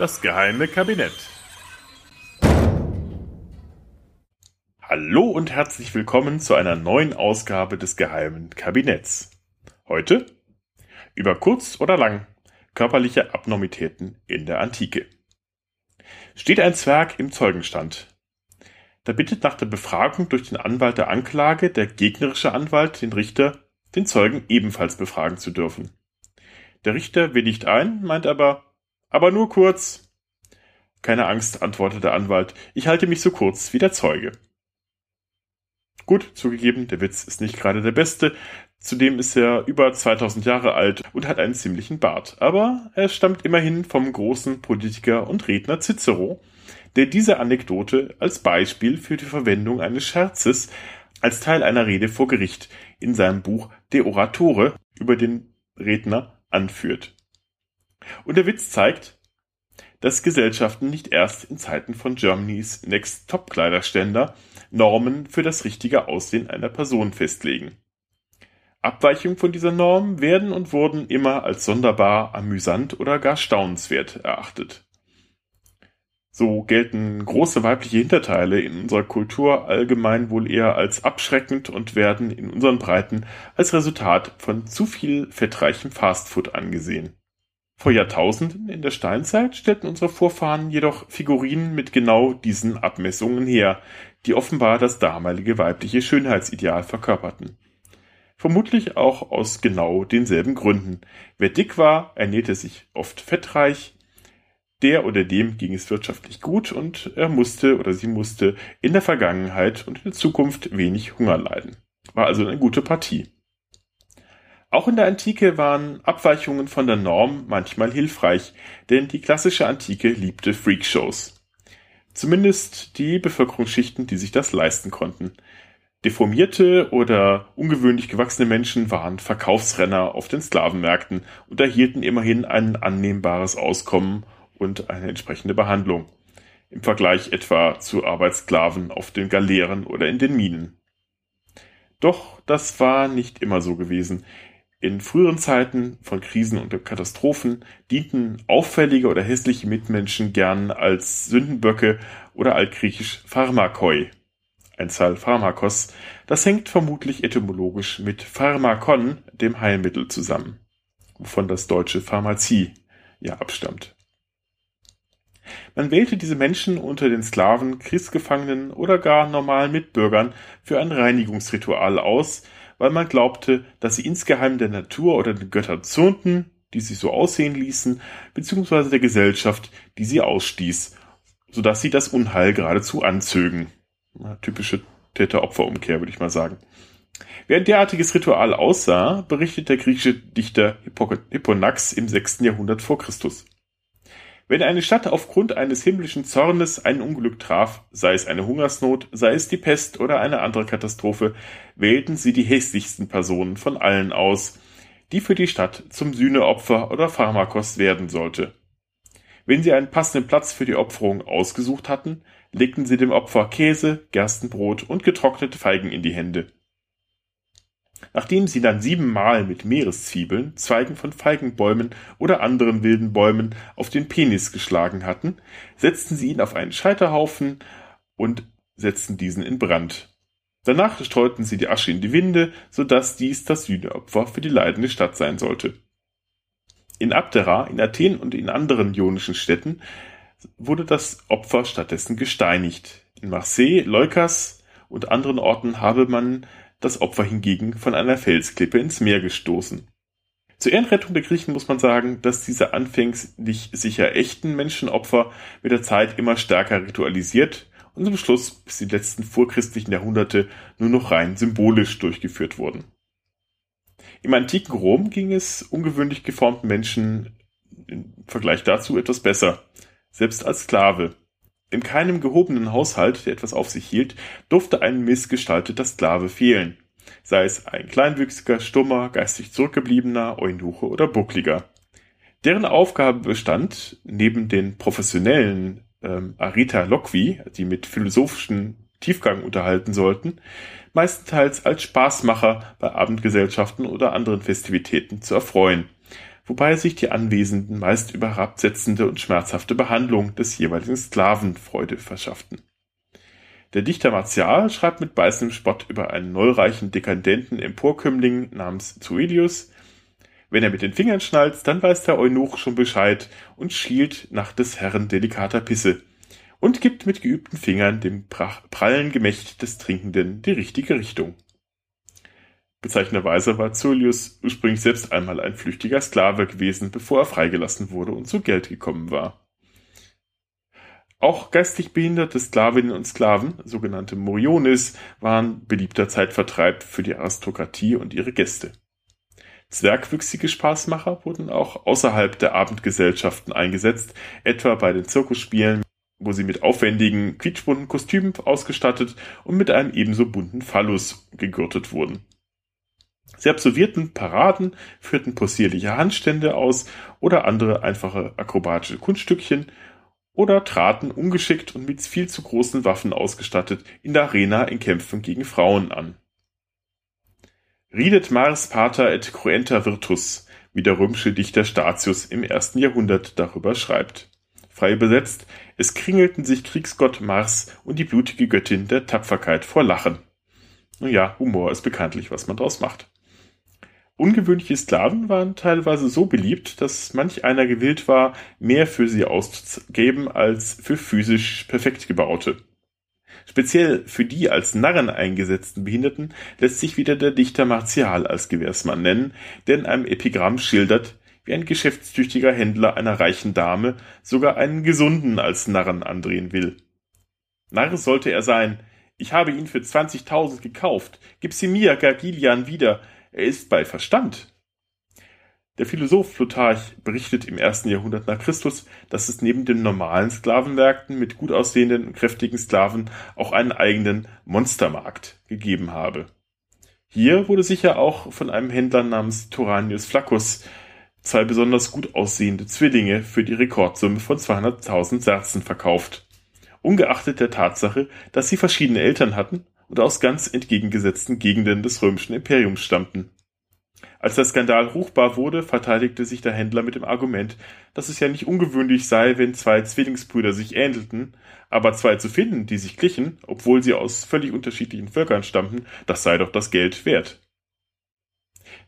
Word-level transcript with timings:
Das 0.00 0.22
geheime 0.22 0.66
Kabinett. 0.66 1.12
Hallo 4.80 5.24
und 5.24 5.50
herzlich 5.50 5.94
willkommen 5.94 6.40
zu 6.40 6.54
einer 6.54 6.74
neuen 6.74 7.12
Ausgabe 7.12 7.76
des 7.76 7.98
geheimen 7.98 8.48
Kabinetts. 8.48 9.30
Heute 9.86 10.24
über 11.14 11.34
kurz 11.34 11.82
oder 11.82 11.98
lang 11.98 12.26
körperliche 12.72 13.34
Abnormitäten 13.34 14.16
in 14.26 14.46
der 14.46 14.60
Antike. 14.60 15.04
Steht 16.34 16.60
ein 16.60 16.72
Zwerg 16.72 17.18
im 17.18 17.30
Zeugenstand. 17.30 18.08
Da 19.04 19.12
bittet 19.12 19.42
nach 19.42 19.58
der 19.58 19.66
Befragung 19.66 20.30
durch 20.30 20.48
den 20.48 20.56
Anwalt 20.56 20.96
der 20.96 21.10
Anklage 21.10 21.68
der 21.68 21.86
gegnerische 21.86 22.52
Anwalt 22.52 23.02
den 23.02 23.12
Richter, 23.12 23.68
den 23.94 24.06
Zeugen 24.06 24.46
ebenfalls 24.48 24.96
befragen 24.96 25.36
zu 25.36 25.50
dürfen. 25.50 25.90
Der 26.86 26.94
Richter 26.94 27.34
willigt 27.34 27.66
ein, 27.66 28.00
meint 28.00 28.26
aber, 28.26 28.69
aber 29.10 29.30
nur 29.30 29.48
kurz. 29.48 30.08
Keine 31.02 31.26
Angst, 31.26 31.62
antwortet 31.62 32.04
der 32.04 32.14
Anwalt, 32.14 32.54
ich 32.74 32.86
halte 32.86 33.06
mich 33.06 33.20
so 33.20 33.30
kurz 33.30 33.72
wie 33.72 33.78
der 33.78 33.92
Zeuge. 33.92 34.32
Gut, 36.06 36.32
zugegeben, 36.34 36.88
der 36.88 37.00
Witz 37.00 37.24
ist 37.24 37.40
nicht 37.40 37.56
gerade 37.56 37.82
der 37.82 37.92
beste, 37.92 38.34
zudem 38.78 39.18
ist 39.18 39.36
er 39.36 39.66
über 39.66 39.92
2000 39.92 40.44
Jahre 40.44 40.74
alt 40.74 41.02
und 41.12 41.28
hat 41.28 41.38
einen 41.38 41.54
ziemlichen 41.54 41.98
Bart, 41.98 42.36
aber 42.40 42.90
er 42.94 43.08
stammt 43.08 43.44
immerhin 43.44 43.84
vom 43.84 44.12
großen 44.12 44.60
Politiker 44.60 45.28
und 45.28 45.46
Redner 45.46 45.80
Cicero, 45.80 46.40
der 46.96 47.06
diese 47.06 47.38
Anekdote 47.38 48.16
als 48.18 48.40
Beispiel 48.40 48.96
für 48.96 49.16
die 49.16 49.24
Verwendung 49.24 49.80
eines 49.80 50.04
Scherzes 50.06 50.70
als 51.20 51.40
Teil 51.40 51.62
einer 51.62 51.86
Rede 51.86 52.08
vor 52.08 52.26
Gericht 52.26 52.68
in 52.98 53.14
seinem 53.14 53.42
Buch 53.42 53.70
De 53.92 54.00
Oratore 54.00 54.74
über 54.98 55.16
den 55.16 55.54
Redner 55.78 56.42
anführt. 56.50 57.14
Und 58.24 58.36
der 58.36 58.46
Witz 58.46 58.70
zeigt, 58.70 59.18
dass 60.00 60.22
Gesellschaften 60.22 60.90
nicht 60.90 61.08
erst 61.08 61.44
in 61.44 61.58
Zeiten 61.58 61.94
von 61.94 62.14
Germany's 62.14 62.86
Next 62.86 63.28
Top 63.28 63.50
Kleiderständer 63.50 64.34
Normen 64.70 65.26
für 65.26 65.42
das 65.42 65.64
richtige 65.64 66.08
Aussehen 66.08 66.48
einer 66.48 66.68
Person 66.68 67.12
festlegen. 67.12 67.76
Abweichungen 68.82 69.36
von 69.36 69.52
dieser 69.52 69.72
Norm 69.72 70.20
werden 70.20 70.52
und 70.52 70.72
wurden 70.72 71.06
immer 71.08 71.44
als 71.44 71.66
sonderbar, 71.66 72.34
amüsant 72.34 72.98
oder 72.98 73.18
gar 73.18 73.36
staunenswert 73.36 74.16
erachtet. 74.24 74.86
So 76.32 76.62
gelten 76.62 77.22
große 77.24 77.62
weibliche 77.62 77.98
Hinterteile 77.98 78.60
in 78.60 78.82
unserer 78.82 79.02
Kultur 79.02 79.68
allgemein 79.68 80.30
wohl 80.30 80.50
eher 80.50 80.76
als 80.76 81.04
abschreckend 81.04 81.68
und 81.68 81.96
werden 81.96 82.30
in 82.30 82.48
unseren 82.48 82.78
Breiten 82.78 83.26
als 83.56 83.74
Resultat 83.74 84.32
von 84.38 84.66
zu 84.66 84.86
viel 84.86 85.30
fettreichem 85.30 85.90
Fastfood 85.90 86.54
angesehen. 86.54 87.19
Vor 87.80 87.92
Jahrtausenden 87.92 88.68
in 88.68 88.82
der 88.82 88.90
Steinzeit 88.90 89.56
stellten 89.56 89.88
unsere 89.88 90.10
Vorfahren 90.10 90.70
jedoch 90.70 91.08
Figurinen 91.08 91.74
mit 91.74 91.94
genau 91.94 92.34
diesen 92.34 92.76
Abmessungen 92.76 93.46
her, 93.46 93.80
die 94.26 94.34
offenbar 94.34 94.78
das 94.78 94.98
damalige 94.98 95.56
weibliche 95.56 96.02
Schönheitsideal 96.02 96.82
verkörperten. 96.82 97.56
Vermutlich 98.36 98.98
auch 98.98 99.32
aus 99.32 99.62
genau 99.62 100.04
denselben 100.04 100.54
Gründen. 100.54 101.00
Wer 101.38 101.48
dick 101.48 101.78
war, 101.78 102.12
ernährte 102.16 102.54
sich 102.54 102.86
oft 102.92 103.18
fettreich, 103.18 103.96
der 104.82 105.06
oder 105.06 105.24
dem 105.24 105.56
ging 105.56 105.72
es 105.72 105.88
wirtschaftlich 105.88 106.42
gut 106.42 106.72
und 106.72 107.12
er 107.16 107.30
musste 107.30 107.78
oder 107.78 107.94
sie 107.94 108.08
musste 108.08 108.56
in 108.82 108.92
der 108.92 109.00
Vergangenheit 109.00 109.88
und 109.88 109.96
in 109.96 110.04
der 110.04 110.12
Zukunft 110.12 110.76
wenig 110.76 111.18
Hunger 111.18 111.38
leiden. 111.38 111.76
War 112.12 112.26
also 112.26 112.46
eine 112.46 112.58
gute 112.58 112.82
Partie. 112.82 113.28
Auch 114.70 114.86
in 114.86 114.94
der 114.94 115.06
Antike 115.06 115.58
waren 115.58 116.00
Abweichungen 116.04 116.68
von 116.68 116.86
der 116.86 116.96
Norm 116.96 117.46
manchmal 117.48 117.92
hilfreich, 117.92 118.54
denn 118.88 119.08
die 119.08 119.20
klassische 119.20 119.66
Antike 119.66 120.08
liebte 120.08 120.54
Freakshows. 120.54 121.44
Zumindest 122.14 122.96
die 122.98 123.18
Bevölkerungsschichten, 123.18 124.06
die 124.06 124.16
sich 124.16 124.30
das 124.30 124.52
leisten 124.52 124.92
konnten. 124.92 125.32
Deformierte 126.04 126.92
oder 126.92 127.48
ungewöhnlich 127.56 128.08
gewachsene 128.08 128.48
Menschen 128.48 128.90
waren 128.92 129.18
Verkaufsrenner 129.18 130.14
auf 130.14 130.28
den 130.28 130.40
Sklavenmärkten 130.40 131.24
und 131.48 131.60
erhielten 131.60 132.04
immerhin 132.04 132.44
ein 132.44 132.76
annehmbares 132.76 133.56
Auskommen 133.56 134.24
und 134.56 134.88
eine 134.88 135.08
entsprechende 135.08 135.54
Behandlung. 135.54 136.06
Im 136.70 136.82
Vergleich 136.82 137.32
etwa 137.32 137.80
zu 137.80 138.04
Arbeitssklaven 138.04 138.92
auf 138.92 139.10
den 139.10 139.28
Galeeren 139.28 139.84
oder 139.84 140.08
in 140.08 140.18
den 140.18 140.36
Minen. 140.36 140.78
Doch 141.98 142.40
das 142.46 142.80
war 142.80 143.08
nicht 143.08 143.42
immer 143.42 143.60
so 143.60 143.76
gewesen. 143.76 144.24
In 144.82 145.02
früheren 145.02 145.36
Zeiten 145.36 145.98
von 146.00 146.22
Krisen 146.22 146.56
und 146.58 146.84
Katastrophen 146.86 147.66
dienten 147.90 148.42
auffällige 148.46 149.08
oder 149.08 149.22
hässliche 149.22 149.68
Mitmenschen 149.68 150.32
gern 150.32 150.70
als 150.70 151.26
Sündenböcke 151.26 151.98
oder 152.32 152.54
altgriechisch 152.54 153.22
Pharmakoi, 153.26 154.10
Einzahl 154.78 155.16
Pharmakos. 155.16 155.92
Das 156.26 156.46
hängt 156.46 156.70
vermutlich 156.70 157.24
etymologisch 157.24 157.98
mit 157.98 158.22
Pharmakon, 158.22 159.18
dem 159.34 159.60
Heilmittel, 159.60 160.08
zusammen, 160.08 160.60
wovon 161.18 161.46
das 161.46 161.66
deutsche 161.66 162.00
Pharmazie 162.00 162.72
ja 163.20 163.34
abstammt. 163.34 163.94
Man 165.74 165.90
wählte 165.90 166.16
diese 166.16 166.36
Menschen 166.36 166.78
unter 166.78 167.10
den 167.10 167.22
Sklaven, 167.22 167.80
Kriegsgefangenen 167.80 168.70
oder 168.70 168.96
gar 168.96 169.28
normalen 169.28 169.72
Mitbürgern 169.72 170.32
für 170.62 170.80
ein 170.80 170.90
Reinigungsritual 170.92 171.98
aus, 171.98 172.44
weil 172.80 172.90
man 172.90 173.08
glaubte, 173.08 173.66
dass 173.78 173.96
sie 173.96 174.06
insgeheim 174.06 174.56
der 174.56 174.70
Natur 174.70 175.14
oder 175.16 175.34
den 175.34 175.50
Göttern 175.50 175.82
zürnten, 175.82 176.50
die 176.72 176.80
sie 176.80 176.94
so 176.94 177.12
aussehen 177.12 177.54
ließen, 177.54 178.00
beziehungsweise 178.32 178.88
der 178.88 179.00
Gesellschaft, 179.00 179.70
die 179.98 180.06
sie 180.06 180.22
ausstieß, 180.22 180.96
so 181.50 181.60
dass 181.60 181.82
sie 181.82 181.90
das 181.90 182.08
Unheil 182.08 182.54
geradezu 182.54 183.02
anzögen. 183.02 183.66
Na, 184.14 184.36
typische 184.36 184.80
Täter-Opfer-Umkehr, 185.12 186.00
würde 186.00 186.10
ich 186.10 186.20
mal 186.20 186.30
sagen. 186.30 186.56
Wie 187.48 187.54
ein 187.54 187.64
derartiges 187.64 188.14
Ritual 188.14 188.54
aussah, 188.54 189.26
berichtet 189.28 189.68
der 189.68 189.76
griechische 189.76 190.14
Dichter 190.14 190.78
Hipponax 191.30 191.92
im 191.92 192.08
6. 192.08 192.40
Jahrhundert 192.40 192.80
vor 192.80 192.96
Christus. 192.96 193.44
Wenn 194.50 194.64
eine 194.64 194.82
Stadt 194.82 195.06
aufgrund 195.06 195.56
eines 195.56 195.84
himmlischen 195.84 196.24
Zornes 196.24 196.84
ein 196.84 197.00
Unglück 197.00 197.38
traf, 197.38 197.84
sei 197.92 198.14
es 198.14 198.26
eine 198.26 198.48
Hungersnot, 198.48 199.06
sei 199.12 199.32
es 199.32 199.46
die 199.46 199.58
Pest 199.58 200.00
oder 200.00 200.18
eine 200.18 200.40
andere 200.40 200.66
Katastrophe, 200.66 201.36
wählten 201.80 202.16
sie 202.16 202.32
die 202.32 202.42
hässlichsten 202.42 203.08
Personen 203.08 203.56
von 203.56 203.76
allen 203.76 204.12
aus, 204.12 204.58
die 205.12 205.20
für 205.20 205.34
die 205.34 205.46
Stadt 205.46 205.84
zum 205.88 206.12
Sühneopfer 206.12 206.90
oder 206.90 207.08
Pharmakos 207.08 207.78
werden 207.78 208.08
sollte. 208.08 208.54
Wenn 209.46 209.62
sie 209.62 209.72
einen 209.72 209.90
passenden 209.90 210.28
Platz 210.28 210.52
für 210.52 210.66
die 210.66 210.76
Opferung 210.76 211.22
ausgesucht 211.22 211.88
hatten, 211.88 212.22
legten 212.52 212.86
sie 212.86 212.96
dem 212.96 213.10
Opfer 213.10 213.48
Käse, 213.48 214.06
Gerstenbrot 214.12 214.84
und 214.84 215.02
getrocknete 215.02 215.58
Feigen 215.58 215.90
in 215.90 216.02
die 216.02 216.12
Hände. 216.12 216.52
Nachdem 218.12 218.46
sie 218.46 218.60
dann 218.60 218.80
siebenmal 218.80 219.44
mit 219.44 219.64
Meereszwiebeln, 219.64 220.56
Zweigen 220.56 220.96
von 220.96 221.12
Feigenbäumen 221.12 221.90
oder 222.18 222.40
anderen 222.40 222.82
wilden 222.82 223.12
Bäumen 223.12 223.54
auf 223.76 223.90
den 223.90 224.08
Penis 224.08 224.52
geschlagen 224.52 225.04
hatten, 225.04 225.36
setzten 225.76 226.16
sie 226.16 226.30
ihn 226.30 226.40
auf 226.40 226.54
einen 226.54 226.72
Scheiterhaufen 226.72 227.58
und 228.16 228.44
setzten 228.76 229.16
diesen 229.16 229.42
in 229.42 229.58
Brand. 229.58 230.09
Danach 230.64 231.02
streuten 231.02 231.44
sie 231.44 231.56
die 231.56 231.68
Asche 231.68 231.90
in 231.90 232.00
die 232.00 232.12
Winde, 232.12 232.52
so 232.70 232.84
dass 232.84 233.16
dies 233.16 233.44
das 233.44 233.64
Sühneopfer 233.64 234.26
für 234.26 234.40
die 234.40 234.50
leidende 234.50 234.88
Stadt 234.88 235.16
sein 235.16 235.38
sollte. 235.38 235.74
In 236.98 237.14
Abdera, 237.14 237.66
in 237.66 237.80
Athen 237.80 238.18
und 238.18 238.34
in 238.34 238.50
anderen 238.50 238.92
ionischen 238.94 239.34
Städten 239.34 239.80
wurde 240.58 240.84
das 240.84 241.24
Opfer 241.28 241.64
stattdessen 241.64 242.16
gesteinigt. 242.16 243.06
In 243.22 243.30
Marseille, 243.30 243.82
Leukas 243.82 244.62
und 244.88 245.10
anderen 245.10 245.38
Orten 245.38 245.80
habe 245.80 246.06
man 246.06 246.46
das 246.80 247.00
Opfer 247.00 247.24
hingegen 247.24 247.74
von 247.74 247.94
einer 247.94 248.18
Felsklippe 248.18 248.78
ins 248.78 249.00
Meer 249.00 249.20
gestoßen. 249.20 249.88
Zur 250.58 250.72
Ehrenrettung 250.72 251.14
der 251.14 251.22
Griechen 251.22 251.54
muss 251.54 251.68
man 251.68 251.78
sagen, 251.78 252.20
dass 252.20 252.44
diese 252.44 252.74
anfänglich 252.74 253.70
sicher 253.72 254.14
echten 254.14 254.54
Menschenopfer 254.56 255.32
mit 255.62 255.72
der 255.72 255.80
Zeit 255.80 256.18
immer 256.18 256.36
stärker 256.36 256.82
ritualisiert 256.86 257.69
und 258.00 258.06
zum 258.06 258.16
Schluss 258.16 258.50
bis 258.50 258.78
die 258.78 258.86
letzten 258.86 259.22
vorchristlichen 259.24 259.92
Jahrhunderte 259.92 260.48
nur 260.78 260.88
noch 260.88 261.10
rein 261.10 261.36
symbolisch 261.36 261.98
durchgeführt 261.98 262.56
wurden. 262.56 262.84
Im 264.22 264.32
antiken 264.32 264.74
Rom 264.74 265.10
ging 265.10 265.32
es 265.32 265.60
ungewöhnlich 265.60 266.22
geformten 266.22 266.66
Menschen 266.66 267.36
im 267.88 268.14
Vergleich 268.26 268.62
dazu 268.64 268.96
etwas 268.96 269.20
besser, 269.20 269.64
selbst 270.10 270.46
als 270.46 270.62
Sklave. 270.62 271.14
In 271.70 271.82
keinem 271.82 272.22
gehobenen 272.22 272.72
Haushalt, 272.72 273.26
der 273.26 273.34
etwas 273.34 273.52
auf 273.52 273.68
sich 273.68 273.86
hielt, 273.86 274.16
durfte 274.48 274.80
ein 274.80 275.04
missgestalteter 275.04 275.84
Sklave 275.84 276.30
fehlen, 276.30 276.78
sei 277.22 277.44
es 277.44 277.66
ein 277.66 277.86
kleinwüchsiger, 277.86 278.60
stummer, 278.60 279.10
geistig 279.10 279.52
zurückgebliebener, 279.52 280.38
Eunuche 280.38 280.86
oder 280.86 281.06
Buckliger. 281.06 281.68
Deren 282.44 282.64
Aufgabe 282.64 283.20
bestand, 283.20 283.98
neben 284.04 284.48
den 284.48 284.78
professionellen 284.78 285.84
ähm, 286.02 286.34
Arita 286.38 286.84
Loqui, 286.84 287.40
die 287.56 287.64
mit 287.64 287.86
philosophischen 287.86 288.88
Tiefgang 289.00 289.42
unterhalten 289.42 289.94
sollten, 289.94 290.40
meistenteils 290.92 291.64
als 291.64 291.82
Spaßmacher 291.82 292.76
bei 292.78 292.92
Abendgesellschaften 292.92 293.86
oder 293.86 294.12
anderen 294.12 294.42
Festivitäten 294.42 295.22
zu 295.22 295.34
erfreuen 295.34 295.88
wobei 296.50 296.74
sich 296.74 296.96
die 296.96 297.12
Anwesenden 297.12 297.78
meist 297.78 298.12
über 298.12 298.30
herabsetzende 298.30 299.08
und 299.08 299.20
schmerzhafte 299.20 299.76
Behandlung 299.76 300.34
des 300.34 300.58
jeweiligen 300.58 300.96
Sklaven 300.96 301.54
Freude 301.54 301.96
verschafften. 301.96 302.62
Der 303.72 303.82
Dichter 303.82 304.10
Martial 304.10 304.68
schreibt 304.68 305.00
mit 305.00 305.14
beißendem 305.14 305.54
Spott 305.54 305.86
über 305.88 306.12
einen 306.12 306.32
neureichen, 306.32 306.90
dekadenten 306.90 307.60
Emporkömmling 307.60 308.50
namens 308.50 308.98
Zoelius. 308.98 309.70
Wenn 310.50 310.64
er 310.64 310.70
mit 310.70 310.82
den 310.82 310.92
Fingern 310.92 311.20
schnalzt, 311.20 311.66
dann 311.68 311.82
weiß 311.82 312.04
der 312.04 312.18
Eunuch 312.18 312.58
schon 312.58 312.74
Bescheid 312.74 313.28
und 313.56 313.72
schielt 313.72 314.28
nach 314.30 314.52
des 314.52 314.80
Herren 314.80 315.06
delikater 315.08 315.60
Pisse 315.60 316.02
und 316.58 316.80
gibt 316.80 317.06
mit 317.06 317.22
geübten 317.22 317.56
Fingern 317.56 318.00
dem 318.00 318.26
prallen 318.28 319.12
Gemächt 319.12 319.62
des 319.62 319.78
Trinkenden 319.78 320.42
die 320.42 320.52
richtige 320.52 320.94
Richtung. 320.94 321.34
Bezeichnenderweise 322.82 323.58
war 323.58 323.72
Zoelius 323.72 324.40
ursprünglich 324.42 324.80
selbst 324.80 325.12
einmal 325.12 325.40
ein 325.40 325.54
flüchtiger 325.54 326.00
Sklave 326.00 326.46
gewesen, 326.46 326.90
bevor 326.90 327.20
er 327.20 327.26
freigelassen 327.26 327.90
wurde 327.90 328.12
und 328.12 328.26
zu 328.26 328.40
Geld 328.40 328.70
gekommen 328.70 329.10
war. 329.10 329.46
Auch 331.18 331.50
geistig 331.50 331.92
behinderte 331.92 332.40
Sklavinnen 332.40 332.92
und 332.92 333.06
Sklaven, 333.06 333.54
sogenannte 333.64 334.16
Moriones, 334.16 334.96
waren 335.20 335.66
beliebter 335.66 336.08
Zeitvertreib 336.08 336.82
für 336.82 337.02
die 337.02 337.14
Aristokratie 337.14 337.96
und 337.96 338.14
ihre 338.14 338.32
Gäste. 338.32 338.72
Zwergwüchsige 339.70 340.48
Spaßmacher 340.48 341.24
wurden 341.24 341.48
auch 341.48 341.86
außerhalb 341.86 342.38
der 342.38 342.54
Abendgesellschaften 342.54 343.52
eingesetzt, 343.52 344.14
etwa 344.42 344.74
bei 344.74 344.92
den 344.92 345.04
Zirkusspielen, 345.04 345.82
wo 346.18 346.32
sie 346.32 346.44
mit 346.44 346.62
aufwendigen, 346.62 347.38
quietschbunten 347.38 347.86
Kostümen 347.86 348.32
ausgestattet 348.44 349.14
und 349.44 349.56
mit 349.56 349.70
einem 349.70 349.92
ebenso 349.92 350.26
bunten 350.26 350.60
Phallus 350.60 351.28
gegürtet 351.36 351.92
wurden. 351.92 352.24
Sie 353.36 353.48
absolvierten 353.48 354.12
Paraden, 354.12 354.76
führten 354.98 355.34
possierliche 355.34 355.96
Handstände 355.96 356.56
aus 356.56 356.86
oder 357.20 357.46
andere 357.46 357.82
einfache 357.82 358.34
akrobatische 358.36 358.98
Kunststückchen 358.98 359.66
oder 360.32 360.64
traten 360.64 361.10
ungeschickt 361.10 361.74
und 361.74 361.86
mit 361.86 362.02
viel 362.02 362.28
zu 362.28 362.42
großen 362.42 362.84
Waffen 362.84 363.12
ausgestattet 363.12 363.84
in 364.02 364.14
der 364.14 364.24
Arena 364.24 364.64
in 364.64 364.80
Kämpfen 364.80 365.22
gegen 365.22 365.44
Frauen 365.44 365.92
an. 365.92 366.16
Ridet 367.92 368.30
Mars 368.30 368.68
pater 368.68 369.12
et 369.12 369.32
cruenta 369.32 369.84
virtus, 369.84 370.46
wie 370.72 370.82
der 370.84 371.00
römische 371.00 371.32
Dichter 371.32 371.64
Statius 371.64 372.24
im 372.24 372.44
ersten 372.44 372.78
Jahrhundert 372.78 373.36
darüber 373.40 373.74
schreibt. 373.74 374.30
Frei 374.68 374.92
übersetzt, 374.92 375.44
es 375.76 375.94
kringelten 375.94 376.44
sich 376.44 376.62
Kriegsgott 376.62 377.20
Mars 377.20 377.76
und 377.82 377.98
die 377.98 378.04
blutige 378.04 378.46
Göttin 378.46 378.86
der 378.86 379.06
Tapferkeit 379.06 379.64
vor 379.64 379.82
Lachen. 379.82 380.18
Nun 381.00 381.10
ja, 381.10 381.34
Humor 381.40 381.72
ist 381.72 381.82
bekanntlich, 381.82 382.30
was 382.30 382.46
man 382.46 382.56
draus 382.56 382.78
macht. 382.78 383.10
Ungewöhnliche 384.14 384.76
Sklaven 384.76 385.28
waren 385.28 385.56
teilweise 385.56 386.08
so 386.08 386.26
beliebt, 386.26 386.80
dass 386.80 387.12
manch 387.14 387.44
einer 387.44 387.66
gewillt 387.66 388.06
war, 388.06 388.34
mehr 388.60 388.86
für 388.86 389.08
sie 389.08 389.24
auszugeben 389.24 390.28
als 390.28 390.74
für 390.74 390.96
physisch 390.96 391.64
perfekt 391.64 392.06
gebaute. 392.06 392.58
Speziell 393.46 394.04
für 394.06 394.24
die 394.24 394.50
als 394.50 394.74
Narren 394.74 395.10
eingesetzten 395.10 395.84
Behinderten 395.84 396.34
lässt 396.58 396.80
sich 396.80 396.96
wieder 396.96 397.16
der 397.16 397.30
Dichter 397.30 397.64
Martial 397.64 398.26
als 398.26 398.48
Gewährsmann 398.48 399.02
nennen, 399.02 399.32
der 399.66 399.78
in 399.78 399.86
einem 399.86 400.06
Epigramm 400.06 400.58
schildert, 400.58 401.16
wie 401.44 401.54
ein 401.54 401.64
geschäftstüchtiger 401.64 402.52
Händler 402.52 402.96
einer 402.96 403.18
reichen 403.18 403.54
Dame 403.54 403.96
sogar 404.22 404.56
einen 404.56 404.82
Gesunden 404.82 405.38
als 405.38 405.68
Narren 405.68 406.02
andrehen 406.02 406.52
will. 406.52 406.76
Narr 407.70 407.96
sollte 407.96 408.30
er 408.30 408.42
sein. 408.42 408.80
Ich 409.16 409.32
habe 409.32 409.50
ihn 409.50 409.66
für 409.66 409.82
zwanzigtausend 409.82 410.62
gekauft. 410.62 411.20
Gib 411.40 411.52
sie 411.52 411.68
mir, 411.68 411.96
Gargilian, 411.96 412.66
wieder. 412.66 413.00
Er 413.32 413.44
ist 413.44 413.68
bei 413.68 413.84
Verstand. 413.84 414.49
Der 415.80 415.86
Philosoph 415.86 416.34
Plutarch 416.34 416.94
berichtet 417.04 417.46
im 417.46 417.56
ersten 417.56 417.88
Jahrhundert 417.88 418.26
nach 418.26 418.38
Christus, 418.38 418.84
dass 419.08 419.30
es 419.30 419.40
neben 419.40 419.64
den 419.64 419.82
normalen 419.82 420.30
Sklavenmärkten 420.30 421.18
mit 421.18 421.38
gut 421.38 421.50
aussehenden 421.50 422.06
und 422.06 422.12
kräftigen 422.14 422.58
Sklaven 422.58 423.08
auch 423.34 423.52
einen 423.52 423.72
eigenen 423.72 424.28
Monstermarkt 424.44 425.40
gegeben 425.48 425.90
habe. 425.90 426.26
Hier 427.06 427.48
wurde 427.48 427.62
sicher 427.62 427.98
auch 427.98 428.30
von 428.30 428.50
einem 428.50 428.68
Händler 428.68 429.02
namens 429.02 429.48
Turanius 429.48 430.04
Flaccus 430.04 430.64
zwei 431.22 431.44
besonders 431.44 431.92
gut 431.92 432.14
aussehende 432.14 432.66
Zwillinge 432.66 433.22
für 433.22 433.42
die 433.42 433.54
Rekordsumme 433.54 434.20
von 434.20 434.36
200.000 434.36 435.22
Serzen 435.22 435.62
verkauft. 435.62 436.28
Ungeachtet 436.82 437.40
der 437.40 437.50
Tatsache, 437.50 438.10
dass 438.32 438.50
sie 438.50 438.58
verschiedene 438.58 439.00
Eltern 439.00 439.34
hatten 439.34 439.64
und 439.88 439.98
aus 439.98 440.20
ganz 440.20 440.46
entgegengesetzten 440.46 441.38
Gegenden 441.38 441.82
des 441.82 442.02
römischen 442.02 442.34
Imperiums 442.34 442.84
stammten. 442.84 443.30
Als 444.18 444.34
der 444.34 444.44
Skandal 444.44 444.86
ruchbar 444.86 445.36
wurde, 445.36 445.62
verteidigte 445.62 446.24
sich 446.24 446.40
der 446.40 446.52
Händler 446.52 446.82
mit 446.82 446.94
dem 446.94 447.04
Argument, 447.04 447.56
dass 447.94 448.08
es 448.08 448.20
ja 448.20 448.28
nicht 448.28 448.46
ungewöhnlich 448.46 449.08
sei, 449.08 449.38
wenn 449.38 449.54
zwei 449.54 449.82
Zwillingsbrüder 449.82 450.52
sich 450.52 450.76
ähnelten, 450.76 451.34
aber 451.70 451.92
zwei 451.92 452.16
zu 452.16 452.28
finden, 452.28 452.66
die 452.66 452.78
sich 452.78 452.96
glichen, 452.96 453.38
obwohl 453.46 453.82
sie 453.82 453.94
aus 453.94 454.24
völlig 454.24 454.52
unterschiedlichen 454.52 455.08
Völkern 455.08 455.42
stammten, 455.42 455.86
das 456.06 456.22
sei 456.22 456.36
doch 456.38 456.52
das 456.52 456.70
Geld 456.70 457.06
wert. 457.06 457.40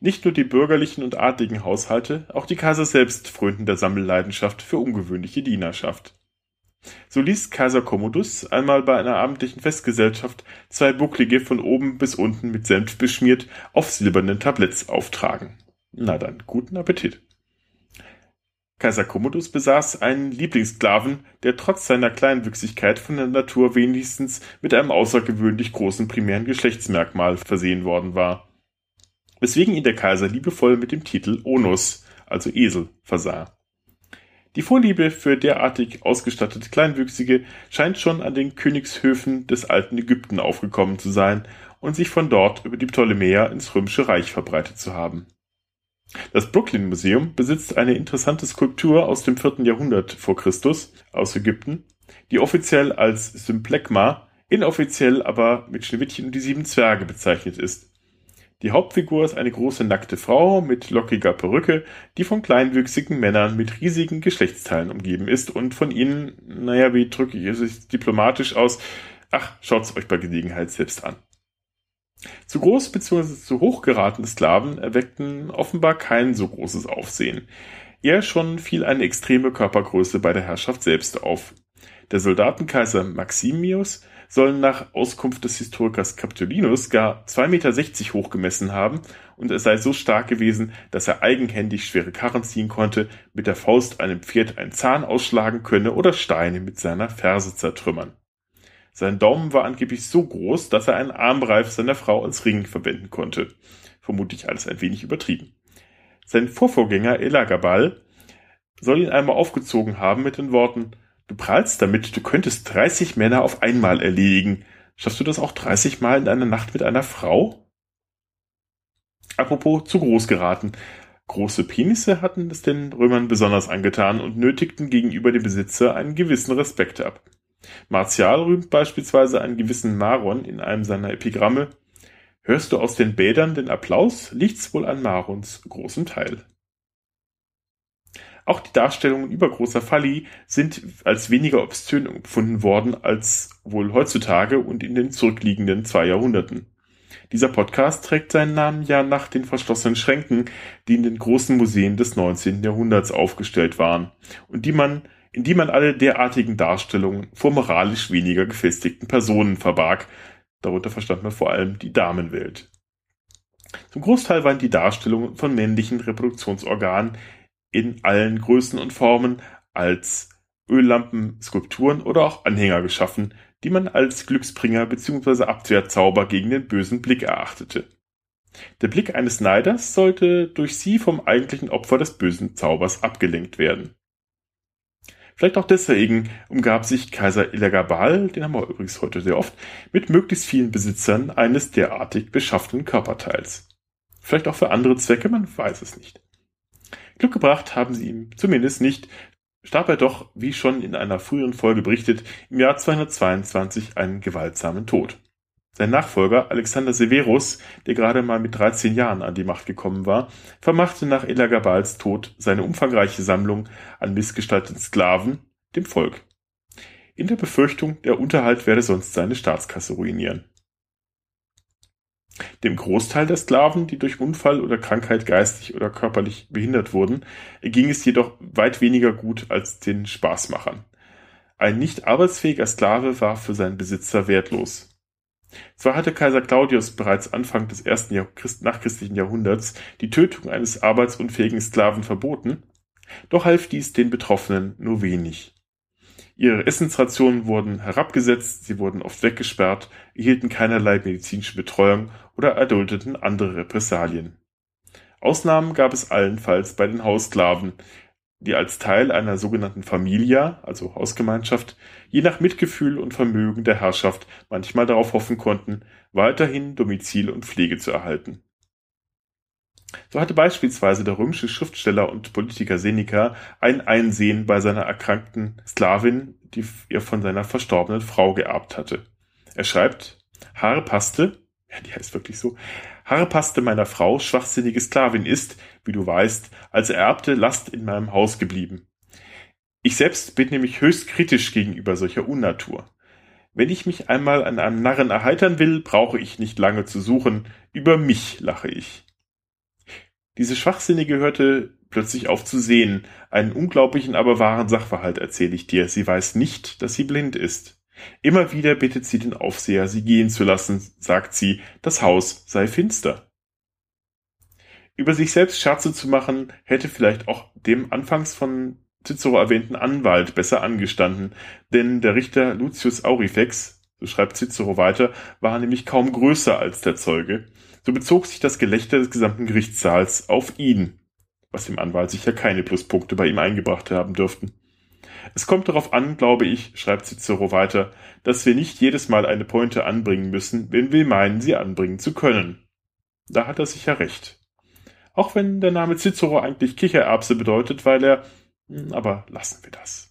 Nicht 0.00 0.24
nur 0.24 0.34
die 0.34 0.44
bürgerlichen 0.44 1.02
und 1.04 1.16
adligen 1.16 1.64
Haushalte, 1.64 2.26
auch 2.32 2.46
die 2.46 2.56
Kaiser 2.56 2.84
selbst 2.84 3.28
frönten 3.28 3.66
der 3.66 3.76
Sammelleidenschaft 3.76 4.62
für 4.62 4.78
ungewöhnliche 4.78 5.42
Dienerschaft. 5.42 6.14
So 7.08 7.20
ließ 7.20 7.50
Kaiser 7.50 7.82
Commodus 7.82 8.46
einmal 8.46 8.82
bei 8.82 8.98
einer 8.98 9.16
abendlichen 9.16 9.60
Festgesellschaft 9.60 10.44
zwei 10.68 10.92
Bucklige 10.92 11.40
von 11.40 11.60
oben 11.60 11.98
bis 11.98 12.14
unten 12.14 12.50
mit 12.50 12.66
Senf 12.66 12.96
beschmiert 12.96 13.48
auf 13.72 13.90
silbernen 13.90 14.40
Tabletts 14.40 14.88
auftragen. 14.88 15.58
Na 15.92 16.18
dann, 16.18 16.42
guten 16.46 16.76
Appetit. 16.76 17.22
Kaiser 18.78 19.04
Commodus 19.04 19.48
besaß 19.48 20.02
einen 20.02 20.32
Lieblingssklaven, 20.32 21.20
der 21.44 21.56
trotz 21.56 21.86
seiner 21.86 22.10
Kleinwüchsigkeit 22.10 22.98
von 22.98 23.16
der 23.16 23.28
Natur 23.28 23.76
wenigstens 23.76 24.40
mit 24.60 24.74
einem 24.74 24.90
außergewöhnlich 24.90 25.72
großen 25.72 26.08
primären 26.08 26.46
Geschlechtsmerkmal 26.46 27.36
versehen 27.36 27.84
worden 27.84 28.16
war, 28.16 28.48
weswegen 29.38 29.74
ihn 29.74 29.84
der 29.84 29.94
Kaiser 29.94 30.26
liebevoll 30.26 30.78
mit 30.78 30.90
dem 30.90 31.04
Titel 31.04 31.40
Onus, 31.44 32.04
also 32.26 32.50
Esel, 32.50 32.88
versah. 33.04 33.56
Die 34.54 34.62
Vorliebe 34.62 35.10
für 35.10 35.38
derartig 35.38 36.04
ausgestattete 36.04 36.68
Kleinwüchsige 36.68 37.44
scheint 37.70 37.98
schon 37.98 38.20
an 38.20 38.34
den 38.34 38.54
Königshöfen 38.54 39.46
des 39.46 39.64
alten 39.64 39.96
Ägypten 39.96 40.38
aufgekommen 40.40 40.98
zu 40.98 41.10
sein 41.10 41.48
und 41.80 41.96
sich 41.96 42.10
von 42.10 42.28
dort 42.28 42.64
über 42.66 42.76
die 42.76 42.86
Ptolemäer 42.86 43.50
ins 43.50 43.74
Römische 43.74 44.08
Reich 44.08 44.30
verbreitet 44.30 44.78
zu 44.78 44.92
haben. 44.92 45.26
Das 46.34 46.52
Brooklyn 46.52 46.88
Museum 46.88 47.34
besitzt 47.34 47.78
eine 47.78 47.94
interessante 47.94 48.44
Skulptur 48.44 49.08
aus 49.08 49.22
dem 49.22 49.38
vierten 49.38 49.64
Jahrhundert 49.64 50.12
vor 50.12 50.36
Christus 50.36 50.92
aus 51.12 51.34
Ägypten, 51.34 51.84
die 52.30 52.38
offiziell 52.38 52.92
als 52.92 53.32
Symplekma, 53.32 54.28
inoffiziell 54.48 55.22
aber 55.22 55.66
mit 55.70 55.86
Schneewittchen 55.86 56.26
und 56.26 56.34
die 56.34 56.40
sieben 56.40 56.66
Zwerge 56.66 57.06
bezeichnet 57.06 57.56
ist. 57.56 57.91
Die 58.62 58.70
Hauptfigur 58.70 59.24
ist 59.24 59.36
eine 59.36 59.50
große 59.50 59.82
nackte 59.82 60.16
Frau 60.16 60.60
mit 60.60 60.90
lockiger 60.90 61.32
Perücke, 61.32 61.84
die 62.16 62.22
von 62.22 62.42
kleinwüchsigen 62.42 63.18
Männern 63.18 63.56
mit 63.56 63.80
riesigen 63.80 64.20
Geschlechtsteilen 64.20 64.90
umgeben 64.90 65.26
ist 65.26 65.50
und 65.50 65.74
von 65.74 65.90
ihnen, 65.90 66.40
naja, 66.46 66.94
wie 66.94 67.10
drücke 67.10 67.36
ich 67.36 67.46
es 67.46 67.88
diplomatisch 67.88 68.54
aus, 68.54 68.78
ach, 69.32 69.56
schaut's 69.60 69.96
euch 69.96 70.06
bei 70.06 70.16
Gelegenheit 70.16 70.70
selbst 70.70 71.04
an. 71.04 71.16
Zu 72.46 72.60
groß 72.60 72.92
bzw. 72.92 73.34
zu 73.34 73.58
hoch 73.58 73.82
geratene 73.82 74.28
Sklaven 74.28 74.78
erweckten 74.78 75.50
offenbar 75.50 75.98
kein 75.98 76.34
so 76.34 76.46
großes 76.46 76.86
Aufsehen. 76.86 77.48
Eher 78.00 78.22
schon 78.22 78.60
fiel 78.60 78.84
eine 78.84 79.02
extreme 79.02 79.50
Körpergröße 79.50 80.20
bei 80.20 80.32
der 80.32 80.42
Herrschaft 80.42 80.84
selbst 80.84 81.24
auf. 81.24 81.52
Der 82.12 82.20
Soldatenkaiser 82.20 83.04
Maximius 83.04 84.02
sollen 84.28 84.60
nach 84.60 84.94
Auskunft 84.94 85.44
des 85.44 85.56
Historikers 85.56 86.14
Capitolinus 86.14 86.90
gar 86.90 87.24
2,60 87.24 87.48
Meter 87.48 88.12
hoch 88.12 88.28
gemessen 88.28 88.72
haben 88.72 89.00
und 89.36 89.50
er 89.50 89.58
sei 89.58 89.78
so 89.78 89.94
stark 89.94 90.28
gewesen, 90.28 90.74
dass 90.90 91.08
er 91.08 91.22
eigenhändig 91.22 91.86
schwere 91.86 92.12
Karren 92.12 92.42
ziehen 92.42 92.68
konnte, 92.68 93.08
mit 93.32 93.46
der 93.46 93.56
Faust 93.56 94.00
einem 94.00 94.20
Pferd 94.20 94.58
einen 94.58 94.72
Zahn 94.72 95.04
ausschlagen 95.04 95.62
könne 95.62 95.92
oder 95.94 96.12
Steine 96.12 96.60
mit 96.60 96.78
seiner 96.78 97.08
Ferse 97.08 97.56
zertrümmern. 97.56 98.12
Sein 98.92 99.18
Daumen 99.18 99.54
war 99.54 99.64
angeblich 99.64 100.06
so 100.06 100.22
groß, 100.22 100.68
dass 100.68 100.88
er 100.88 100.96
einen 100.96 101.12
Armreif 101.12 101.70
seiner 101.70 101.94
Frau 101.94 102.24
als 102.24 102.44
Ring 102.44 102.66
verwenden 102.66 103.08
konnte. 103.08 103.48
Vermutlich 104.02 104.50
alles 104.50 104.68
ein 104.68 104.82
wenig 104.82 105.02
übertrieben. 105.02 105.54
Sein 106.26 106.48
Vorvorgänger 106.48 107.20
Elagabal 107.20 108.02
soll 108.82 109.00
ihn 109.00 109.08
einmal 109.08 109.36
aufgezogen 109.36 109.98
haben 109.98 110.22
mit 110.22 110.36
den 110.36 110.52
Worten 110.52 110.90
Du 111.32 111.38
prahlst 111.38 111.80
damit, 111.80 112.14
du 112.14 112.20
könntest 112.20 112.74
30 112.74 113.16
Männer 113.16 113.40
auf 113.40 113.62
einmal 113.62 114.02
erledigen. 114.02 114.66
Schaffst 114.96 115.18
du 115.18 115.24
das 115.24 115.38
auch 115.38 115.52
30 115.52 116.02
Mal 116.02 116.20
in 116.20 116.28
einer 116.28 116.44
Nacht 116.44 116.74
mit 116.74 116.82
einer 116.82 117.02
Frau? 117.02 117.66
Apropos 119.38 119.84
zu 119.84 119.98
groß 119.98 120.28
geraten. 120.28 120.72
Große 121.28 121.64
Penisse 121.64 122.20
hatten 122.20 122.50
es 122.50 122.60
den 122.60 122.92
Römern 122.92 123.28
besonders 123.28 123.70
angetan 123.70 124.20
und 124.20 124.36
nötigten 124.36 124.90
gegenüber 124.90 125.32
dem 125.32 125.42
Besitzer 125.42 125.96
einen 125.96 126.14
gewissen 126.14 126.52
Respekt 126.52 127.00
ab. 127.00 127.22
Martial 127.88 128.42
rühmt 128.42 128.68
beispielsweise 128.68 129.40
einen 129.40 129.56
gewissen 129.56 129.96
Maron 129.96 130.44
in 130.44 130.60
einem 130.60 130.84
seiner 130.84 131.14
Epigramme. 131.14 131.70
Hörst 132.42 132.72
du 132.72 132.78
aus 132.78 132.94
den 132.94 133.16
Bädern 133.16 133.54
den 133.54 133.70
Applaus, 133.70 134.32
liegt's 134.32 134.74
wohl 134.74 134.84
an 134.84 135.00
Marons 135.00 135.62
großem 135.66 136.04
Teil. 136.04 136.44
Auch 138.44 138.60
die 138.60 138.72
Darstellungen 138.72 139.30
übergroßer 139.30 139.80
Falli 139.80 140.26
sind 140.46 140.82
als 141.04 141.30
weniger 141.30 141.62
obszön 141.62 142.06
empfunden 142.06 142.62
worden 142.62 142.96
als 143.02 143.50
wohl 143.64 143.92
heutzutage 143.92 144.58
und 144.58 144.82
in 144.82 144.94
den 144.94 145.12
zurückliegenden 145.12 145.84
zwei 145.84 146.06
Jahrhunderten. 146.06 146.66
Dieser 147.30 147.48
Podcast 147.48 148.04
trägt 148.04 148.32
seinen 148.32 148.54
Namen 148.54 148.82
ja 148.82 149.02
nach 149.02 149.28
den 149.28 149.44
verschlossenen 149.44 149.96
Schränken, 149.96 150.46
die 150.88 150.94
in 150.94 151.02
den 151.02 151.18
großen 151.18 151.56
Museen 151.56 151.96
des 151.96 152.16
19. 152.16 152.62
Jahrhunderts 152.62 153.12
aufgestellt 153.12 153.78
waren 153.78 154.10
und 154.48 154.66
die 154.66 154.72
man, 154.72 155.02
in 155.30 155.44
die 155.44 155.54
man 155.54 155.70
alle 155.70 155.96
derartigen 155.96 156.56
Darstellungen 156.56 157.28
vor 157.32 157.52
moralisch 157.52 158.10
weniger 158.10 158.46
gefestigten 158.46 159.08
Personen 159.08 159.56
verbarg. 159.56 160.08
Darunter 160.62 160.90
verstand 160.90 161.22
man 161.22 161.32
vor 161.32 161.50
allem 161.50 161.78
die 161.78 161.92
Damenwelt. 161.92 162.70
Zum 163.90 164.02
Großteil 164.02 164.44
waren 164.44 164.58
die 164.58 164.70
Darstellungen 164.70 165.36
von 165.36 165.54
männlichen 165.54 166.00
Reproduktionsorganen 166.00 167.12
in 167.72 168.04
allen 168.04 168.40
Größen 168.40 168.78
und 168.78 168.92
Formen 168.92 169.42
als 169.72 170.28
Öllampen, 170.70 171.40
Skulpturen 171.42 172.02
oder 172.02 172.22
auch 172.22 172.44
Anhänger 172.44 172.82
geschaffen, 172.82 173.34
die 173.64 173.70
man 173.70 173.88
als 173.88 174.26
Glücksbringer 174.26 174.86
bzw. 174.86 175.44
Abwehrzauber 175.44 176.26
gegen 176.28 176.50
den 176.50 176.68
bösen 176.68 177.02
Blick 177.02 177.22
erachtete. 177.22 177.88
Der 178.80 178.88
Blick 178.88 179.14
eines 179.14 179.40
Neiders 179.40 179.94
sollte 179.94 180.46
durch 180.48 180.78
sie 180.78 180.98
vom 180.98 181.20
eigentlichen 181.20 181.70
Opfer 181.70 181.98
des 181.98 182.18
bösen 182.18 182.54
Zaubers 182.54 183.02
abgelenkt 183.02 183.58
werden. 183.58 183.94
Vielleicht 185.36 185.56
auch 185.56 185.66
deswegen 185.66 186.28
umgab 186.48 186.84
sich 186.84 187.10
Kaiser 187.10 187.54
Elagabal, 187.54 188.28
den 188.28 188.44
haben 188.44 188.52
wir 188.52 188.68
übrigens 188.68 189.00
heute 189.00 189.22
sehr 189.22 189.38
oft, 189.38 189.54
mit 189.90 190.10
möglichst 190.10 190.44
vielen 190.44 190.70
Besitzern 190.70 191.30
eines 191.30 191.70
derartig 191.70 192.30
beschafften 192.30 192.84
Körperteils. 192.84 193.68
Vielleicht 194.20 194.46
auch 194.46 194.54
für 194.54 194.70
andere 194.70 194.96
Zwecke, 194.96 195.28
man 195.28 195.48
weiß 195.56 195.82
es 195.82 195.96
nicht. 195.96 196.21
Glück 197.22 197.34
gebracht 197.34 197.76
haben 197.76 197.94
sie 197.94 198.08
ihm 198.08 198.36
zumindest 198.36 198.80
nicht, 198.80 199.08
starb 199.62 199.88
er 199.88 199.96
doch, 199.96 200.30
wie 200.34 200.52
schon 200.52 200.82
in 200.82 200.96
einer 200.96 201.20
früheren 201.20 201.52
Folge 201.52 201.80
berichtet, 201.80 202.24
im 202.50 202.58
Jahr 202.58 202.76
222 202.76 203.96
einen 203.96 204.20
gewaltsamen 204.20 204.88
Tod. 204.88 205.20
Sein 205.70 205.90
Nachfolger 205.90 206.50
Alexander 206.50 206.92
Severus, 206.92 207.58
der 207.86 207.94
gerade 207.94 208.22
mal 208.22 208.40
mit 208.40 208.58
13 208.58 208.96
Jahren 208.96 209.22
an 209.22 209.36
die 209.36 209.44
Macht 209.44 209.66
gekommen 209.66 210.04
war, 210.04 210.32
vermachte 210.60 211.06
nach 211.06 211.22
Elagabals 211.22 211.96
Tod 211.96 212.34
seine 212.38 212.64
umfangreiche 212.64 213.22
Sammlung 213.22 213.68
an 214.00 214.14
missgestalteten 214.14 214.80
Sklaven 214.80 215.38
dem 215.76 215.84
Volk. 215.84 216.22
In 217.14 217.28
der 217.28 217.36
Befürchtung, 217.36 218.02
der 218.02 218.18
Unterhalt 218.18 218.66
werde 218.66 218.82
sonst 218.82 219.12
seine 219.12 219.36
Staatskasse 219.36 219.92
ruinieren. 219.92 220.44
Dem 222.64 222.76
Großteil 222.76 223.26
der 223.26 223.36
Sklaven, 223.36 223.86
die 223.86 223.98
durch 223.98 224.20
Unfall 224.20 224.60
oder 224.60 224.78
Krankheit 224.78 225.26
geistig 225.26 225.74
oder 225.74 225.90
körperlich 225.90 226.48
behindert 226.50 226.92
wurden, 226.92 227.24
ging 227.62 227.90
es 227.90 228.04
jedoch 228.04 228.36
weit 228.40 228.80
weniger 228.80 229.12
gut 229.12 229.46
als 229.48 229.80
den 229.80 230.06
Spaßmachern. 230.06 230.84
Ein 231.58 231.78
nicht 231.78 232.06
arbeitsfähiger 232.06 232.66
Sklave 232.66 233.20
war 233.20 233.36
für 233.36 233.54
seinen 233.54 233.78
Besitzer 233.78 234.26
wertlos. 234.26 234.88
Zwar 235.76 235.94
hatte 235.94 236.12
Kaiser 236.12 236.40
Claudius 236.40 236.92
bereits 236.92 237.32
Anfang 237.32 237.68
des 237.68 237.82
ersten 237.82 238.14
Jahr 238.14 238.28
nachchristlichen 238.60 239.16
Jahrhunderts 239.16 239.74
die 240.00 240.10
Tötung 240.10 240.50
eines 240.50 240.82
arbeitsunfähigen 240.82 241.60
Sklaven 241.60 242.02
verboten, 242.02 242.62
doch 243.28 243.44
half 243.44 243.68
dies 243.68 243.92
den 243.92 244.10
Betroffenen 244.10 244.74
nur 244.78 245.02
wenig. 245.02 245.54
Ihre 246.42 246.66
Essensrationen 246.66 247.46
wurden 247.46 247.78
herabgesetzt, 247.78 248.64
sie 248.64 248.80
wurden 248.80 249.00
oft 249.00 249.22
weggesperrt, 249.22 249.88
erhielten 250.16 250.48
keinerlei 250.48 250.98
medizinische 250.98 251.54
Betreuung 251.54 252.10
oder 252.36 252.56
erduldeten 252.56 253.14
andere 253.14 253.54
Repressalien. 253.54 254.36
Ausnahmen 255.20 255.72
gab 255.72 255.92
es 255.92 256.10
allenfalls 256.10 256.74
bei 256.74 256.88
den 256.88 257.04
Haussklaven, 257.04 257.74
die 258.40 258.56
als 258.56 258.80
Teil 258.80 259.12
einer 259.12 259.38
sogenannten 259.38 259.84
Familia, 259.84 260.58
also 260.64 260.96
Hausgemeinschaft, 260.96 261.76
je 262.08 262.22
nach 262.22 262.40
Mitgefühl 262.40 262.98
und 262.98 263.14
Vermögen 263.14 263.62
der 263.62 263.78
Herrschaft 263.78 264.26
manchmal 264.50 264.86
darauf 264.86 265.12
hoffen 265.12 265.38
konnten, 265.38 265.82
weiterhin 266.10 266.74
Domizil 266.74 267.30
und 267.30 267.44
Pflege 267.44 267.78
zu 267.78 267.92
erhalten. 267.92 268.42
So 270.10 270.20
hatte 270.20 270.34
beispielsweise 270.34 271.04
der 271.04 271.18
römische 271.18 271.48
Schriftsteller 271.48 272.10
und 272.10 272.32
Politiker 272.32 272.78
Seneca 272.78 273.36
ein 273.60 273.80
Einsehen 273.80 274.46
bei 274.46 274.60
seiner 274.60 274.82
erkrankten 274.82 275.60
Sklavin, 275.66 276.34
die 276.54 276.64
er 276.88 277.00
von 277.00 277.22
seiner 277.22 277.44
verstorbenen 277.44 278.00
Frau 278.00 278.34
geerbt 278.34 278.76
hatte. 278.78 279.04
Er 279.54 279.64
schreibt, 279.64 280.18
Haare 280.54 280.82
passte, 280.82 281.42
ja, 281.70 281.80
die 281.80 281.92
heißt 281.92 282.14
wirklich 282.14 282.38
so, 282.38 282.56
Haare 283.04 283.28
meiner 283.62 283.86
Frau, 283.86 284.18
schwachsinnige 284.18 284.80
Sklavin 284.80 285.26
ist, 285.26 285.60
wie 285.84 285.92
du 285.92 286.06
weißt, 286.06 286.50
als 286.70 286.90
ererbte 286.90 287.34
Last 287.34 287.68
in 287.68 287.84
meinem 287.84 288.12
Haus 288.12 288.38
geblieben. 288.38 288.86
Ich 289.82 289.96
selbst 289.96 290.36
bin 290.36 290.50
nämlich 290.50 290.80
höchst 290.80 291.08
kritisch 291.08 291.52
gegenüber 291.52 291.96
solcher 291.96 292.28
Unnatur. 292.28 292.88
Wenn 293.54 293.68
ich 293.68 293.84
mich 293.84 294.08
einmal 294.08 294.44
an 294.44 294.58
einem 294.58 294.80
Narren 294.80 295.10
erheitern 295.10 295.58
will, 295.58 295.80
brauche 295.80 296.18
ich 296.18 296.38
nicht 296.38 296.58
lange 296.58 296.84
zu 296.84 297.00
suchen, 297.00 297.46
über 297.72 297.98
mich 297.98 298.40
lache 298.40 298.68
ich. 298.68 299.04
Diese 300.38 300.56
Schwachsinnige 300.56 301.16
hörte 301.18 301.76
plötzlich 301.90 302.28
auf 302.28 302.44
zu 302.44 302.58
sehen. 302.58 303.04
Einen 303.30 303.52
unglaublichen, 303.52 304.14
aber 304.14 304.38
wahren 304.38 304.68
Sachverhalt 304.68 305.18
erzähle 305.18 305.54
ich 305.54 305.66
dir. 305.66 305.88
Sie 305.88 306.06
weiß 306.06 306.34
nicht, 306.36 306.82
dass 306.82 306.94
sie 306.94 307.04
blind 307.04 307.36
ist. 307.36 307.82
Immer 308.22 308.52
wieder 308.52 308.74
bittet 308.74 309.04
sie 309.04 309.18
den 309.18 309.34
Aufseher, 309.34 309.86
sie 309.88 310.02
gehen 310.02 310.30
zu 310.30 310.44
lassen, 310.44 310.82
sagt 310.98 311.34
sie, 311.34 311.60
das 311.82 312.02
Haus 312.02 312.44
sei 312.46 312.66
finster. 312.66 313.30
Über 314.96 315.14
sich 315.14 315.32
selbst 315.32 315.60
Scherze 315.60 315.92
zu 315.92 316.08
machen, 316.08 316.52
hätte 316.64 316.88
vielleicht 316.88 317.28
auch 317.28 317.50
dem 317.54 317.92
anfangs 317.92 318.34
von 318.34 318.78
Cicero 319.04 319.38
erwähnten 319.38 319.76
Anwalt 319.76 320.34
besser 320.34 320.62
angestanden, 320.62 321.34
denn 321.70 322.00
der 322.00 322.14
Richter 322.14 322.54
Lucius 322.54 323.04
Aurifex, 323.04 323.81
so 324.02 324.08
schreibt 324.08 324.36
Cicero 324.36 324.76
weiter, 324.76 325.12
war 325.40 325.58
nämlich 325.60 325.86
kaum 325.86 326.10
größer 326.10 326.58
als 326.58 326.80
der 326.80 326.96
Zeuge, 326.96 327.46
so 327.84 327.92
bezog 327.92 328.26
sich 328.26 328.40
das 328.40 328.58
Gelächter 328.58 328.98
des 328.98 329.10
gesamten 329.10 329.46
Gerichtssaals 329.46 330.28
auf 330.28 330.58
ihn, 330.58 330.98
was 331.52 331.66
dem 331.66 331.78
Anwalt 331.78 332.10
sicher 332.10 332.32
keine 332.32 332.64
Pluspunkte 332.64 333.14
bei 333.14 333.26
ihm 333.26 333.38
eingebracht 333.38 333.92
haben 333.92 334.14
dürften. 334.14 334.52
Es 335.36 335.46
kommt 335.46 335.68
darauf 335.68 335.92
an, 335.92 336.16
glaube 336.16 336.46
ich, 336.46 336.72
schreibt 336.74 337.06
Cicero 337.06 337.52
weiter, 337.52 337.92
dass 338.24 338.44
wir 338.44 338.56
nicht 338.56 338.80
jedes 338.80 339.08
Mal 339.08 339.24
eine 339.24 339.44
Pointe 339.44 339.84
anbringen 339.84 340.30
müssen, 340.30 340.72
wenn 340.72 340.90
wir 340.90 341.06
meinen, 341.06 341.40
sie 341.40 341.54
anbringen 341.54 342.00
zu 342.00 342.12
können. 342.12 342.66
Da 343.28 343.46
hat 343.46 343.60
er 343.60 343.66
sicher 343.66 344.00
recht. 344.00 344.40
Auch 345.14 345.36
wenn 345.36 345.60
der 345.60 345.70
Name 345.70 345.96
Cicero 345.96 346.40
eigentlich 346.40 346.76
Kichererbse 346.76 347.36
bedeutet, 347.36 347.86
weil 347.86 348.02
er, 348.02 348.24
hm, 348.68 348.92
aber 348.92 349.26
lassen 349.28 349.62
wir 349.62 349.70
das. 349.70 350.10